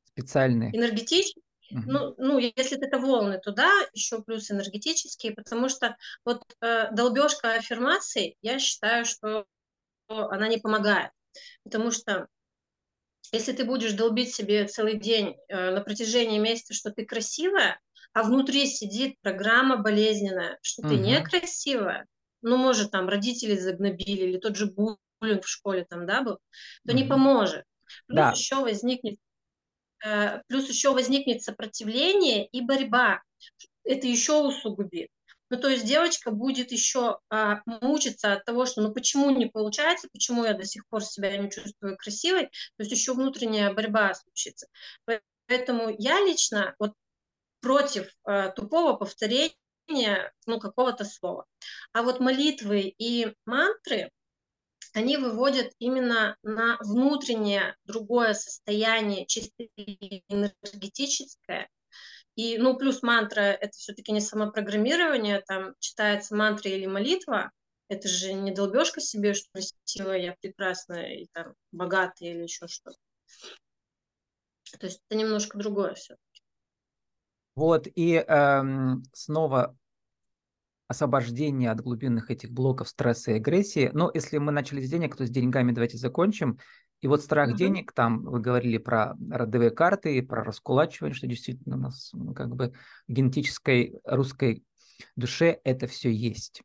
Специальные. 0.04 0.72
энергетически, 0.72 1.40
Мгм. 1.70 1.88
ну, 1.90 2.14
ну, 2.18 2.38
если 2.38 2.78
это 2.78 2.98
волны, 2.98 3.38
то 3.42 3.52
да, 3.52 3.70
еще 3.92 4.22
плюс 4.22 4.50
энергетические, 4.50 5.32
потому 5.34 5.68
что 5.68 5.96
вот 6.24 6.42
э, 6.60 6.90
долбежка 6.92 7.54
аффирмаций, 7.54 8.36
я 8.42 8.58
считаю, 8.58 9.04
что 9.04 9.46
она 10.08 10.48
не 10.48 10.58
помогает. 10.58 11.10
Потому 11.64 11.90
что 11.90 12.28
если 13.32 13.52
ты 13.52 13.64
будешь 13.64 13.92
долбить 13.92 14.34
себе 14.34 14.66
целый 14.66 14.98
день 14.98 15.36
э, 15.48 15.70
на 15.70 15.80
протяжении 15.80 16.38
месяца, 16.38 16.74
что 16.74 16.90
ты 16.90 17.04
красивая, 17.04 17.80
а 18.12 18.22
внутри 18.22 18.66
сидит 18.66 19.16
программа 19.20 19.76
болезненная, 19.76 20.58
что 20.62 20.82
ты 20.82 20.96
Мгм. 20.96 20.98
некрасивая, 20.98 22.06
ну, 22.42 22.56
может, 22.56 22.90
там 22.90 23.08
родители 23.08 23.56
загнобили, 23.56 24.24
или 24.24 24.38
тот 24.38 24.56
же 24.56 24.66
буллинг 24.66 25.44
в 25.44 25.48
школе 25.48 25.86
там, 25.88 26.06
да, 26.06 26.22
был, 26.22 26.38
то 26.86 26.94
не 26.94 27.04
поможет. 27.04 27.64
Плюс 28.06 28.16
Да, 28.16 28.30
еще 28.30 28.56
возникнет, 28.56 29.18
э, 30.04 30.40
плюс 30.48 30.68
еще 30.68 30.92
возникнет 30.92 31.42
сопротивление 31.42 32.46
и 32.46 32.60
борьба. 32.60 33.22
Это 33.84 34.06
еще 34.06 34.42
усугубит. 34.42 35.08
Ну, 35.48 35.58
то 35.58 35.68
есть 35.68 35.84
девочка 35.84 36.32
будет 36.32 36.72
еще 36.72 37.20
а, 37.30 37.60
мучиться 37.66 38.32
от 38.32 38.44
того, 38.44 38.66
что 38.66 38.82
ну 38.82 38.92
почему 38.92 39.30
не 39.30 39.46
получается, 39.46 40.08
почему 40.12 40.44
я 40.44 40.54
до 40.54 40.64
сих 40.64 40.86
пор 40.88 41.04
себя 41.04 41.36
не 41.36 41.50
чувствую 41.50 41.96
красивой, 41.96 42.46
то 42.46 42.80
есть 42.80 42.90
еще 42.90 43.14
внутренняя 43.14 43.72
борьба 43.72 44.14
случится. 44.14 44.66
Поэтому 45.46 45.94
я 45.98 46.20
лично 46.20 46.74
вот 46.80 46.94
против 47.60 48.08
э, 48.26 48.50
тупого 48.56 48.94
повторения 48.94 49.54
ну, 50.46 50.60
какого-то 50.60 51.04
слова. 51.04 51.46
А 51.92 52.02
вот 52.02 52.20
молитвы 52.20 52.94
и 52.98 53.32
мантры, 53.44 54.10
они 54.92 55.16
выводят 55.16 55.72
именно 55.78 56.36
на 56.42 56.78
внутреннее 56.80 57.76
другое 57.84 58.34
состояние, 58.34 59.26
чисто 59.26 59.64
энергетическое. 60.28 61.68
И, 62.34 62.58
ну, 62.58 62.76
плюс 62.76 63.02
мантра– 63.02 63.40
это 63.60 63.72
все-таки 63.72 64.12
не 64.12 64.20
самопрограммирование, 64.20 65.40
там 65.40 65.74
читается 65.80 66.34
мантра 66.36 66.70
или 66.70 66.86
молитва, 66.86 67.50
это 67.88 68.08
же 68.08 68.32
не 68.32 68.52
долбежка 68.52 69.00
себе, 69.00 69.32
что 69.34 69.48
красивая, 69.52 70.18
я 70.18 70.36
прекрасная 70.40 71.14
и 71.14 71.26
там 71.32 71.54
богатая 71.72 72.30
или 72.30 72.42
еще 72.42 72.66
что-то. 72.66 72.98
То 74.78 74.86
есть 74.86 75.00
это 75.08 75.18
немножко 75.18 75.56
другое 75.56 75.94
все. 75.94 76.16
Вот 77.56 77.88
и 77.94 78.14
эм, 78.14 79.02
снова 79.12 79.76
освобождение 80.88 81.70
от 81.70 81.80
глубинных 81.80 82.30
этих 82.30 82.50
блоков 82.52 82.88
стресса 82.88 83.32
и 83.32 83.36
агрессии. 83.36 83.90
Но 83.92 84.10
если 84.14 84.38
мы 84.38 84.52
начали 84.52 84.80
с 84.80 84.90
денег, 84.90 85.16
то 85.16 85.26
с 85.26 85.30
деньгами 85.30 85.72
давайте 85.72 85.98
закончим. 85.98 86.58
И 87.00 87.08
вот 87.08 87.22
страх 87.22 87.50
Мгм. 87.50 87.58
денег, 87.58 87.92
там 87.92 88.22
вы 88.24 88.40
говорили 88.40 88.78
про 88.78 89.16
родовые 89.30 89.70
карты, 89.70 90.22
про 90.22 90.44
раскулачивание, 90.44 91.14
что 91.14 91.26
действительно 91.26 91.76
у 91.76 91.80
нас 91.80 92.10
ну, 92.12 92.34
как 92.34 92.54
бы 92.54 92.72
в 93.06 93.12
генетической 93.12 93.98
русской 94.04 94.64
душе 95.16 95.60
это 95.64 95.86
все 95.86 96.10
есть. 96.10 96.62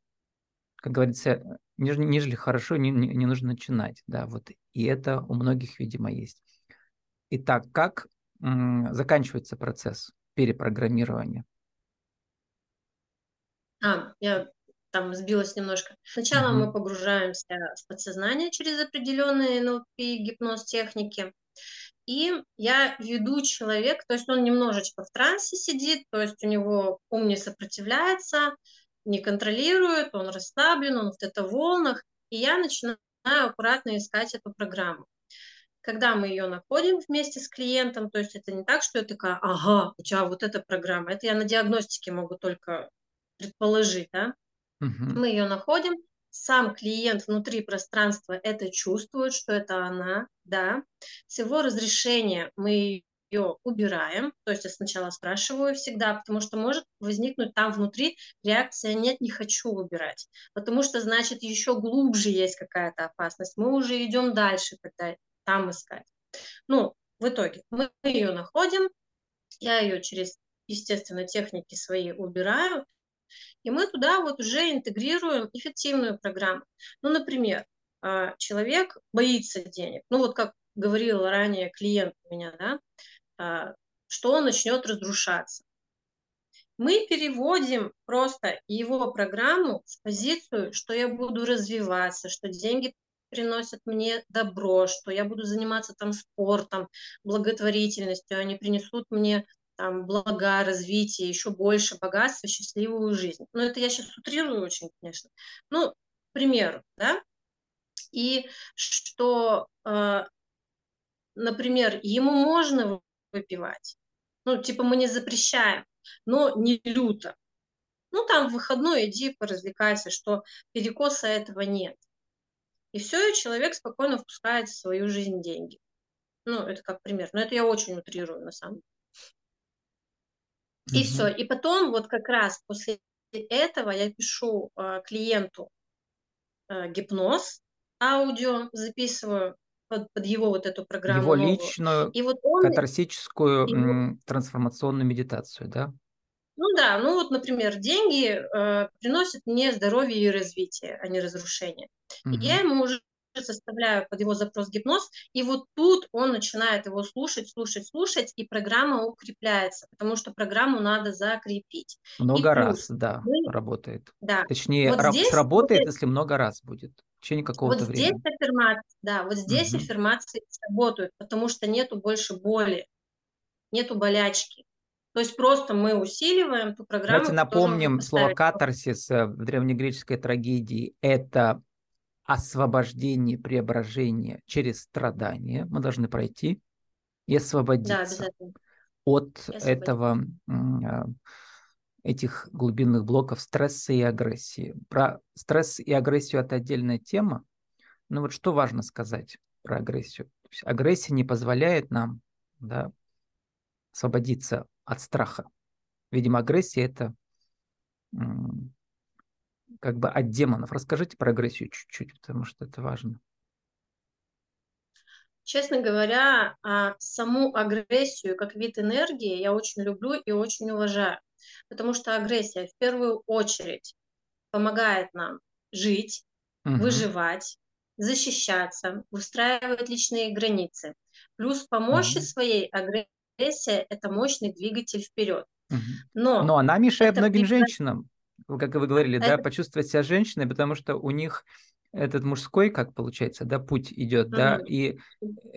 Как 0.77 0.93
говорится, 0.93 1.58
нежели, 1.77 2.06
нежели 2.06 2.36
хорошо, 2.36 2.77
не, 2.77 2.91
не, 2.91 3.08
не 3.10 3.25
нужно 3.25 3.49
начинать. 3.49 4.04
Да, 4.08 4.25
вот. 4.25 4.49
И 4.73 4.84
это 4.86 5.21
у 5.21 5.34
многих, 5.34 5.80
видимо, 5.80 6.12
есть. 6.12 6.41
Итак, 7.30 7.65
как 7.71 8.08
м, 8.41 8.93
заканчивается 8.93 9.58
процесс 9.58 10.12
перепрограммирования? 10.41 11.45
А, 13.84 14.13
я 14.19 14.47
там 14.91 15.13
сбилась 15.13 15.56
немножко. 15.56 15.95
Сначала 16.04 16.51
мы 16.51 16.65
Мгм. 16.65 16.71
погружаемся 16.71 17.45
в 17.77 17.88
подсознание 17.88 18.51
через 18.51 18.80
определенные 18.80 19.62
НЛП, 19.62 19.86
гипноз 19.97 20.65
техники. 20.65 21.34
И 22.08 22.34
я 22.58 22.95
веду 22.99 23.41
человека, 23.43 24.04
то 24.08 24.15
есть 24.15 24.30
он 24.30 24.43
немножечко 24.43 25.04
в 25.04 25.12
трансе 25.12 25.58
сидит, 25.58 26.06
то 26.12 26.21
есть 26.21 26.43
у 26.43 26.47
него 26.47 26.99
ум 27.10 27.27
не 27.27 27.38
сопротивляется, 27.38 28.56
не 29.06 29.21
контролирует, 29.21 30.15
он 30.15 30.30
расслаблен, 30.30 30.97
он 30.97 31.12
в 31.13 31.23
это 31.23 31.43
волнах, 31.43 32.04
и 32.32 32.38
я 32.38 32.58
начинаю 32.58 32.97
аккуратно 33.25 33.97
искать 33.97 34.36
эту 34.36 34.54
программу. 34.58 35.06
Когда 35.81 36.15
мы 36.15 36.27
ее 36.27 36.47
находим 36.47 36.99
вместе 36.99 37.39
с 37.39 37.47
клиентом, 37.49 38.09
то 38.09 38.19
есть 38.19 38.35
это 38.35 38.51
не 38.51 38.63
так, 38.63 38.83
что 38.83 38.99
я 38.99 39.05
такая, 39.05 39.37
ага, 39.41 39.93
у 39.97 40.01
тебя 40.03 40.25
вот 40.25 40.43
эта 40.43 40.61
программа, 40.61 41.11
это 41.13 41.25
я 41.27 41.33
на 41.35 41.43
диагностике 41.45 42.11
могу 42.11 42.35
только 42.37 42.89
предположить, 43.37 44.09
да, 44.13 44.35
Мгм. 44.81 45.15
мы 45.15 45.27
ее 45.29 45.47
находим, 45.47 45.93
сам 46.29 46.73
клиент 46.73 47.27
внутри 47.27 47.61
пространства 47.61 48.33
это 48.33 48.71
чувствует, 48.71 49.33
что 49.33 49.51
это 49.53 49.85
она, 49.85 50.27
да. 50.45 50.83
С 51.27 51.39
его 51.39 51.61
разрешения 51.61 52.51
мы 52.55 53.03
ее 53.31 53.57
убираем, 53.63 54.33
то 54.45 54.51
есть 54.51 54.63
я 54.65 54.69
сначала 54.69 55.09
спрашиваю 55.09 55.75
всегда, 55.75 56.15
потому 56.15 56.41
что 56.41 56.57
может 56.57 56.85
возникнуть 56.99 57.53
там 57.53 57.71
внутри 57.73 58.17
реакция 58.43 58.93
«нет, 58.93 59.21
не 59.21 59.29
хочу 59.29 59.69
убирать», 59.71 60.27
потому 60.53 60.83
что, 60.83 61.01
значит, 61.01 61.43
еще 61.43 61.79
глубже 61.79 62.29
есть 62.29 62.57
какая-то 62.57 63.05
опасность, 63.05 63.57
мы 63.57 63.73
уже 63.73 64.03
идем 64.05 64.33
дальше, 64.33 64.77
когда 64.81 65.15
там 65.51 65.69
искать. 65.69 66.05
Ну, 66.67 66.93
в 67.19 67.27
итоге 67.27 67.61
мы 67.69 67.91
ее 68.03 68.31
находим, 68.31 68.89
я 69.59 69.79
ее 69.79 70.01
через 70.01 70.37
естественно, 70.67 71.27
техники 71.27 71.75
свои 71.75 72.11
убираю, 72.13 72.85
и 73.63 73.71
мы 73.71 73.87
туда 73.87 74.21
вот 74.21 74.39
уже 74.39 74.71
интегрируем 74.71 75.49
эффективную 75.51 76.17
программу. 76.17 76.63
Ну, 77.01 77.09
например, 77.09 77.65
а, 78.01 78.33
человек 78.37 78.97
боится 79.11 79.61
денег. 79.61 80.03
Ну, 80.09 80.19
вот 80.19 80.35
как 80.35 80.53
говорил 80.75 81.25
ранее 81.25 81.69
клиент 81.69 82.15
у 82.23 82.35
меня, 82.35 82.55
да, 82.57 82.79
а, 83.37 83.73
что 84.07 84.31
он 84.33 84.45
начнет 84.45 84.85
разрушаться. 84.85 85.63
Мы 86.77 87.05
переводим 87.07 87.93
просто 88.05 88.59
его 88.67 89.11
программу 89.11 89.83
в 89.85 90.01
позицию, 90.01 90.73
что 90.73 90.93
я 90.93 91.07
буду 91.09 91.45
развиваться, 91.45 92.29
что 92.29 92.47
деньги 92.47 92.95
приносят 93.31 93.79
мне 93.85 94.23
добро, 94.29 94.85
что 94.87 95.09
я 95.09 95.25
буду 95.25 95.43
заниматься 95.43 95.93
там 95.97 96.13
спортом, 96.13 96.89
благотворительностью, 97.23 98.39
они 98.39 98.55
принесут 98.55 99.05
мне 99.09 99.47
там 99.75 100.05
блага, 100.05 100.63
развитие, 100.63 101.29
еще 101.29 101.49
больше 101.49 101.97
богатства, 101.97 102.47
счастливую 102.47 103.15
жизнь. 103.15 103.45
Но 103.53 103.63
это 103.63 103.79
я 103.79 103.89
сейчас 103.89 104.15
утрирую 104.17 104.61
очень, 104.61 104.89
конечно. 105.01 105.31
Ну, 105.71 105.91
к 105.91 105.95
примеру, 106.33 106.83
да. 106.97 107.19
И 108.11 108.47
что, 108.75 109.67
э, 109.85 110.25
например, 111.35 111.99
ему 112.03 112.31
можно 112.31 113.01
выпивать, 113.31 113.95
ну, 114.45 114.61
типа 114.61 114.83
мы 114.83 114.97
не 114.97 115.07
запрещаем, 115.07 115.85
но 116.25 116.55
не 116.55 116.81
люто. 116.83 117.35
Ну, 118.11 118.25
там 118.27 118.49
в 118.49 118.53
выходной 118.53 119.09
иди 119.09 119.33
поразвлекайся, 119.33 120.09
что 120.09 120.43
перекоса 120.73 121.27
этого 121.27 121.61
нет. 121.61 121.95
И 122.91 122.99
все, 122.99 123.30
и 123.30 123.36
человек 123.36 123.73
спокойно 123.73 124.17
впускает 124.17 124.67
в 124.67 124.77
свою 124.77 125.08
жизнь 125.08 125.41
деньги. 125.41 125.80
Ну, 126.45 126.60
это 126.67 126.82
как 126.82 127.01
пример. 127.01 127.30
Но 127.34 127.41
это 127.41 127.56
я 127.56 127.65
очень 127.65 127.97
утрирую, 127.97 128.43
на 128.43 128.51
самом 128.51 128.82
деле. 130.89 131.01
И 131.01 131.04
все. 131.04 131.27
И 131.27 131.45
потом 131.45 131.91
вот 131.91 132.08
как 132.08 132.27
раз 132.27 132.62
после 132.67 132.99
этого 133.32 133.91
я 133.91 134.12
пишу 134.12 134.71
э, 134.75 135.01
клиенту 135.06 135.69
э, 136.67 136.91
гипноз, 136.91 137.62
аудио 138.01 138.69
записываю 138.73 139.56
под, 139.88 140.12
под 140.13 140.25
его 140.25 140.49
вот 140.49 140.65
эту 140.65 140.86
программу. 140.86 141.21
Его 141.21 141.36
новую. 141.36 141.51
личную 141.51 142.10
и 142.12 142.21
вот 142.21 142.38
он, 142.43 142.63
катарсическую 142.63 143.67
его... 143.67 144.17
трансформационную 144.25 145.06
медитацию, 145.06 145.69
да? 145.69 145.93
Ну 146.57 146.65
да, 146.75 146.97
ну 146.99 147.15
вот, 147.15 147.31
например, 147.31 147.77
деньги 147.77 148.27
э, 148.27 148.89
приносят 148.99 149.41
мне 149.45 149.71
здоровье 149.71 150.17
и 150.17 150.29
развитие, 150.29 150.99
а 151.01 151.07
не 151.07 151.19
разрушение. 151.19 151.87
Угу. 152.25 152.35
И 152.35 152.37
я 152.39 152.59
ему 152.59 152.83
уже 152.83 153.01
составляю 153.39 154.05
под 154.09 154.19
его 154.19 154.33
запрос 154.33 154.69
гипноз, 154.69 155.09
и 155.33 155.43
вот 155.43 155.65
тут 155.75 156.07
он 156.11 156.31
начинает 156.31 156.85
его 156.85 157.03
слушать, 157.03 157.49
слушать, 157.49 157.87
слушать, 157.87 158.33
и 158.35 158.45
программа 158.45 159.05
укрепляется, 159.05 159.87
потому 159.91 160.15
что 160.15 160.33
программу 160.33 160.79
надо 160.79 161.13
закрепить. 161.13 161.97
Много 162.19 162.51
и 162.51 162.53
раз, 162.53 162.87
плюс, 162.87 162.99
да, 162.99 163.21
мы... 163.23 163.51
работает. 163.51 164.09
Да. 164.19 164.43
Точнее, 164.47 164.93
вот 164.93 165.13
здесь, 165.13 165.29
сработает, 165.29 165.81
вот, 165.81 165.87
если 165.87 166.05
много 166.05 166.37
раз 166.37 166.61
будет 166.61 166.91
в 167.19 167.23
течение 167.23 167.45
какого-то 167.45 167.85
вот 167.85 167.87
времени. 167.87 168.07
Здесь 168.07 168.21
аффирмации, 168.25 168.97
да, 169.01 169.23
вот 169.23 169.35
здесь 169.35 169.73
угу. 169.73 169.77
аффирмации 169.77 170.43
работают, 170.69 171.11
потому 171.17 171.47
что 171.47 171.67
нету 171.67 171.97
больше 171.97 172.35
боли, 172.35 172.85
нету 173.71 173.95
болячки. 173.95 174.65
То 175.13 175.19
есть 175.19 175.36
просто 175.36 175.74
мы 175.74 175.93
усиливаем 175.93 176.76
ту 176.76 176.86
программу. 176.86 177.26
Давайте 177.26 177.34
напомним 177.34 178.00
слово 178.00 178.34
катарсис 178.34 179.10
в 179.10 179.43
древнегреческой 179.43 180.17
трагедии. 180.17 180.95
Это 181.02 181.62
освобождение, 182.24 183.38
преображение 183.38 184.41
через 184.45 184.84
страдания 184.84 185.65
мы 185.69 185.82
должны 185.82 186.08
пройти 186.08 186.62
и 187.26 187.36
освободиться 187.36 188.30
да, 188.39 188.47
от 189.04 189.50
этого, 189.50 190.24
а, 190.50 191.06
этих 192.04 192.47
глубинных 192.54 193.04
блоков 193.04 193.41
стресса 193.41 193.91
и 193.91 194.02
агрессии. 194.02 194.76
Про 194.88 195.19
стресс 195.36 195.80
и 195.80 195.91
агрессию 195.91 196.41
это 196.41 196.56
отдельная 196.56 197.00
тема, 197.00 197.43
но 198.08 198.21
вот 198.21 198.32
что 198.32 198.54
важно 198.54 198.82
сказать 198.82 199.38
про 199.62 199.78
агрессию. 199.78 200.30
агрессия 200.63 201.13
не 201.13 201.24
позволяет 201.24 201.91
нам 201.91 202.21
да, 202.60 202.91
освободиться 203.93 204.65
от 204.91 204.99
страха. 204.99 205.49
Видимо, 206.12 206.39
агрессия 206.39 206.84
это 206.84 207.13
как 209.80 209.97
бы 209.97 210.10
от 210.10 210.30
демонов. 210.30 210.71
Расскажите 210.71 211.15
про 211.15 211.32
агрессию 211.32 211.69
чуть-чуть, 211.69 212.19
потому 212.19 212.43
что 212.43 212.65
это 212.65 212.82
важно. 212.82 213.17
Честно 215.43 215.82
говоря, 215.82 216.56
а, 216.62 216.95
саму 216.99 217.56
агрессию 217.56 218.36
как 218.36 218.56
вид 218.56 218.77
энергии 218.77 219.38
я 219.38 219.54
очень 219.54 219.82
люблю 219.82 220.13
и 220.13 220.32
очень 220.32 220.69
уважаю, 220.69 221.19
потому 221.67 221.93
что 221.93 222.15
агрессия 222.15 222.67
в 222.67 222.77
первую 222.77 223.23
очередь 223.25 223.95
помогает 224.51 225.13
нам 225.13 225.39
жить, 225.71 226.25
угу. 226.65 226.75
выживать, 226.75 227.58
защищаться, 227.97 229.04
выстраивать 229.10 229.89
личные 229.89 230.34
границы. 230.34 230.93
Плюс 231.38 231.65
по 231.65 231.80
мощи 231.80 232.17
угу. 232.17 232.25
своей 232.25 232.69
агрессия– 233.41 233.86
это 233.89 234.12
мощный 234.12 234.54
двигатель 234.54 235.01
вперед. 235.01 235.45
Угу. 235.69 235.80
Но, 236.13 236.43
Но 236.43 236.58
она 236.58 236.77
мешает 236.77 237.17
многим 237.17 237.45
женщинам 237.45 238.10
как 238.47 238.75
вы 238.75 238.88
говорили, 238.88 239.17
да, 239.17 239.38
почувствовать 239.38 239.88
себя 239.88 240.04
женщиной, 240.04 240.47
потому 240.47 240.75
что 240.75 240.95
у 240.95 241.12
них 241.12 241.45
этот 241.93 242.23
мужской, 242.23 242.69
как 242.69 242.93
получается, 242.93 243.43
да, 243.45 243.60
путь 243.60 243.91
идет, 243.91 244.30
да, 244.30 244.60
и 244.65 244.97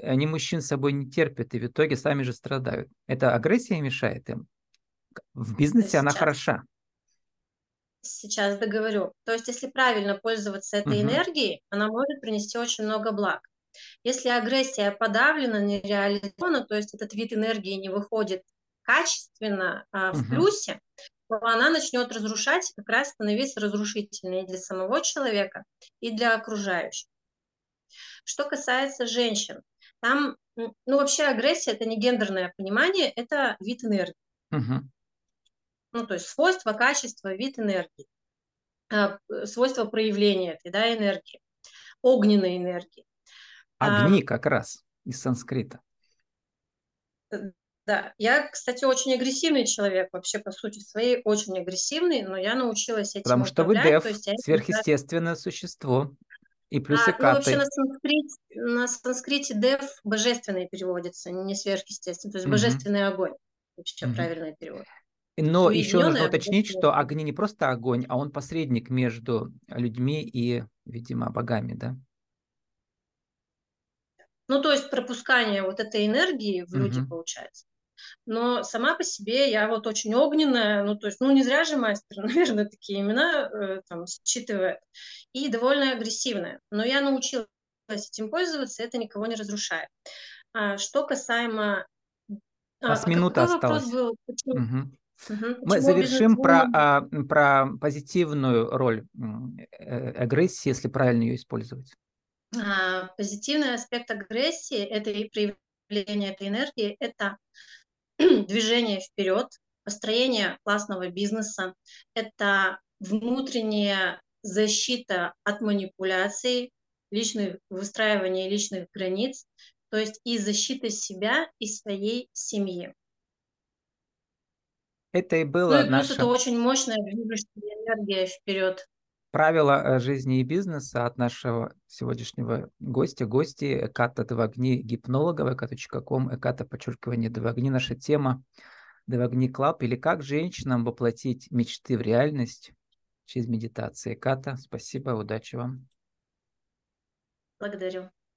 они 0.02 0.26
мужчин 0.26 0.60
с 0.60 0.66
собой 0.66 0.92
не 0.92 1.08
терпят, 1.10 1.54
и 1.54 1.60
в 1.60 1.66
итоге 1.66 1.96
сами 1.96 2.22
же 2.22 2.32
страдают. 2.32 2.88
Это 3.06 3.34
агрессия 3.34 3.80
мешает 3.80 4.28
им. 4.28 4.46
В 5.32 5.56
бизнесе 5.56 5.88
сейчас, 5.88 6.00
она 6.00 6.10
хороша. 6.10 6.62
Сейчас 8.00 8.58
договорю. 8.58 9.12
То 9.24 9.32
есть, 9.32 9.46
если 9.48 9.68
правильно 9.68 10.16
пользоваться 10.16 10.76
этой 10.78 10.98
mm-hmm. 10.98 11.02
энергией, 11.02 11.62
она 11.70 11.86
может 11.86 12.20
принести 12.20 12.58
очень 12.58 12.84
много 12.84 13.12
благ. 13.12 13.40
Если 14.02 14.28
агрессия 14.28 14.90
подавлена, 14.90 15.60
нереализована, 15.60 16.64
то 16.64 16.74
есть 16.74 16.94
этот 16.94 17.14
вид 17.14 17.32
энергии 17.32 17.74
не 17.74 17.88
выходит 17.88 18.42
качественно 18.82 19.86
а, 19.92 20.12
в 20.12 20.20
mm-hmm. 20.20 20.28
плюсе, 20.28 20.80
то 21.28 21.36
она 21.42 21.70
начнет 21.70 22.12
разрушать, 22.12 22.70
как 22.76 22.88
раз 22.88 23.10
становиться 23.10 23.60
разрушительной 23.60 24.46
для 24.46 24.58
самого 24.58 25.00
человека, 25.00 25.64
и 26.00 26.10
для 26.10 26.34
окружающих. 26.34 27.08
Что 28.24 28.44
касается 28.48 29.06
женщин, 29.06 29.62
там, 30.00 30.36
ну, 30.56 30.74
вообще 30.86 31.24
агрессия– 31.24 31.70
это 31.72 31.86
не 31.86 31.96
гендерное 31.96 32.52
понимание, 32.56 33.10
это 33.10 33.56
вид 33.60 33.84
энергии. 33.84 34.14
Угу. 34.50 34.90
Ну, 35.92 36.06
то 36.06 36.14
есть 36.14 36.26
свойства, 36.26 36.72
качество, 36.72 37.34
вид 37.34 37.58
энергии, 37.58 38.06
а, 38.90 39.18
свойства 39.44 39.84
проявления 39.84 40.54
этой 40.54 40.70
да, 40.70 40.94
энергии, 40.94 41.40
огненной 42.02 42.56
энергии. 42.58 43.06
Огни 43.86 44.22
а, 44.22 44.26
как 44.26 44.46
раз 44.46 44.84
из 45.04 45.20
санскрита. 45.20 45.80
Да, 47.86 48.14
я, 48.16 48.48
кстати, 48.48 48.84
очень 48.84 49.12
агрессивный 49.12 49.66
человек, 49.66 50.08
вообще 50.12 50.38
по 50.38 50.52
сути 50.52 50.78
своей 50.78 51.20
очень 51.24 51.58
агрессивный, 51.58 52.22
но 52.22 52.36
я 52.36 52.54
научилась 52.54 53.10
этим 53.10 53.24
Потому 53.24 53.44
что 53.44 53.64
вы 53.64 53.74
дев, 53.74 54.06
есть 54.06 54.42
сверхъестественное 54.42 55.34
существо. 55.34 56.14
И 56.70 56.80
плюсы 56.80 57.10
а, 57.10 57.16
ну, 57.18 57.34
вообще 57.34 57.56
на 57.56 57.66
санскрите, 57.66 58.36
на 58.54 58.88
санскрите 58.88 59.54
дев 59.54 59.82
божественный 60.02 60.66
переводится, 60.66 61.30
не 61.30 61.54
сверхъестественный, 61.54 62.32
то 62.32 62.38
есть 62.38 62.46
угу. 62.46 62.52
божественный 62.52 63.06
огонь. 63.06 63.34
Вообще 63.76 64.06
угу. 64.06 64.14
правильный 64.14 64.56
перевод. 64.58 64.84
Но 65.36 65.70
еще 65.70 66.00
нужно 66.00 66.26
уточнить, 66.26 66.68
что 66.68 66.96
огни 66.96 67.22
не 67.22 67.32
просто 67.32 67.68
огонь, 67.68 68.06
а 68.08 68.16
он 68.16 68.30
посредник 68.30 68.88
между 68.88 69.52
людьми 69.68 70.22
и, 70.22 70.64
видимо, 70.86 71.30
богами, 71.30 71.74
да? 71.74 71.96
Ну, 74.48 74.60
то 74.60 74.72
есть 74.72 74.90
пропускание 74.90 75.62
вот 75.62 75.80
этой 75.80 76.06
энергии 76.06 76.62
в 76.62 76.74
люди 76.74 77.00
угу. 77.00 77.08
получается 77.08 77.64
но 78.26 78.62
сама 78.62 78.94
по 78.94 79.04
себе 79.04 79.50
я 79.50 79.68
вот 79.68 79.86
очень 79.86 80.14
огненная, 80.14 80.84
ну, 80.84 80.96
то 80.96 81.06
есть, 81.06 81.20
ну, 81.20 81.30
не 81.32 81.42
зря 81.42 81.64
же 81.64 81.76
мастер, 81.76 82.16
наверное, 82.22 82.66
такие 82.66 83.00
имена 83.00 83.48
э, 83.48 83.82
там 83.88 84.04
считывает, 84.06 84.78
и 85.32 85.48
довольно 85.48 85.92
агрессивная. 85.92 86.60
Но 86.70 86.84
я 86.84 87.00
научилась 87.00 87.46
этим 87.88 88.30
пользоваться, 88.30 88.82
это 88.82 88.98
никого 88.98 89.26
не 89.26 89.34
разрушает. 89.34 89.88
А, 90.52 90.78
что 90.78 91.06
касаемо... 91.06 91.86
А, 92.80 92.92
а 92.92 92.96
с 92.96 93.06
минуты 93.06 93.40
осталось. 93.40 93.90
Был? 93.90 94.16
Почему? 94.26 94.54
Угу. 94.54 94.90
Угу. 95.30 95.66
Мы 95.66 95.80
завершим 95.80 96.36
про, 96.36 96.66
а, 96.74 97.02
про 97.28 97.68
позитивную 97.80 98.68
роль 98.70 99.04
э, 99.78 100.10
агрессии, 100.10 100.68
если 100.68 100.88
правильно 100.88 101.22
ее 101.22 101.36
использовать. 101.36 101.92
А, 102.62 103.08
позитивный 103.16 103.74
аспект 103.74 104.10
агрессии, 104.10 104.78
это 104.78 105.10
и 105.10 105.28
проявление 105.28 106.32
этой 106.32 106.48
энергии, 106.48 106.96
это 107.00 107.38
движение 108.18 109.00
вперед, 109.00 109.48
построение 109.84 110.58
классного 110.64 111.08
бизнеса, 111.08 111.74
это 112.14 112.80
внутренняя 113.00 114.20
защита 114.42 115.34
от 115.42 115.60
манипуляций, 115.60 116.70
личных, 117.10 117.58
выстраивание 117.70 118.48
личных 118.48 118.88
границ, 118.92 119.46
то 119.90 119.98
есть 119.98 120.20
и 120.24 120.38
защита 120.38 120.90
себя 120.90 121.48
и 121.58 121.66
своей 121.66 122.28
семьи. 122.32 122.92
Это 125.12 125.36
и 125.36 125.44
было 125.44 125.74
Ну 125.74 125.78
и 125.78 125.82
плюс 125.82 125.90
наше... 125.90 126.14
это 126.14 126.26
очень 126.26 126.58
мощная 126.58 126.96
движущая 126.96 127.46
энергия 127.54 128.26
вперед. 128.26 128.84
Правила 129.34 129.82
э, 129.82 129.98
жизни 129.98 130.38
и 130.38 130.44
бизнеса 130.44 131.06
от 131.06 131.18
нашего 131.18 131.74
сегодняшнего 131.88 132.70
гостя, 132.78 133.26
гости 133.26 133.84
Эката 133.84 134.24
Девагни, 134.24 134.76
гипнолога, 134.76 135.42
ekata.com, 135.50 136.32
Эката, 136.32 136.64
подчеркивание 136.64 137.30
Девагни. 137.30 137.68
Наша 137.68 137.96
тема 137.96 138.44
Devagni 139.08 139.48
Club 139.48 139.82
или 139.82 139.96
как 139.96 140.22
женщинам 140.22 140.84
воплотить 140.84 141.50
мечты 141.50 141.98
в 141.98 142.00
реальность 142.00 142.74
через 143.24 143.48
медитацию. 143.48 144.14
Эката, 144.14 144.54
спасибо, 144.54 145.10
удачи 145.10 145.56
вам. 145.56 145.88
Благодарю. 147.58 148.10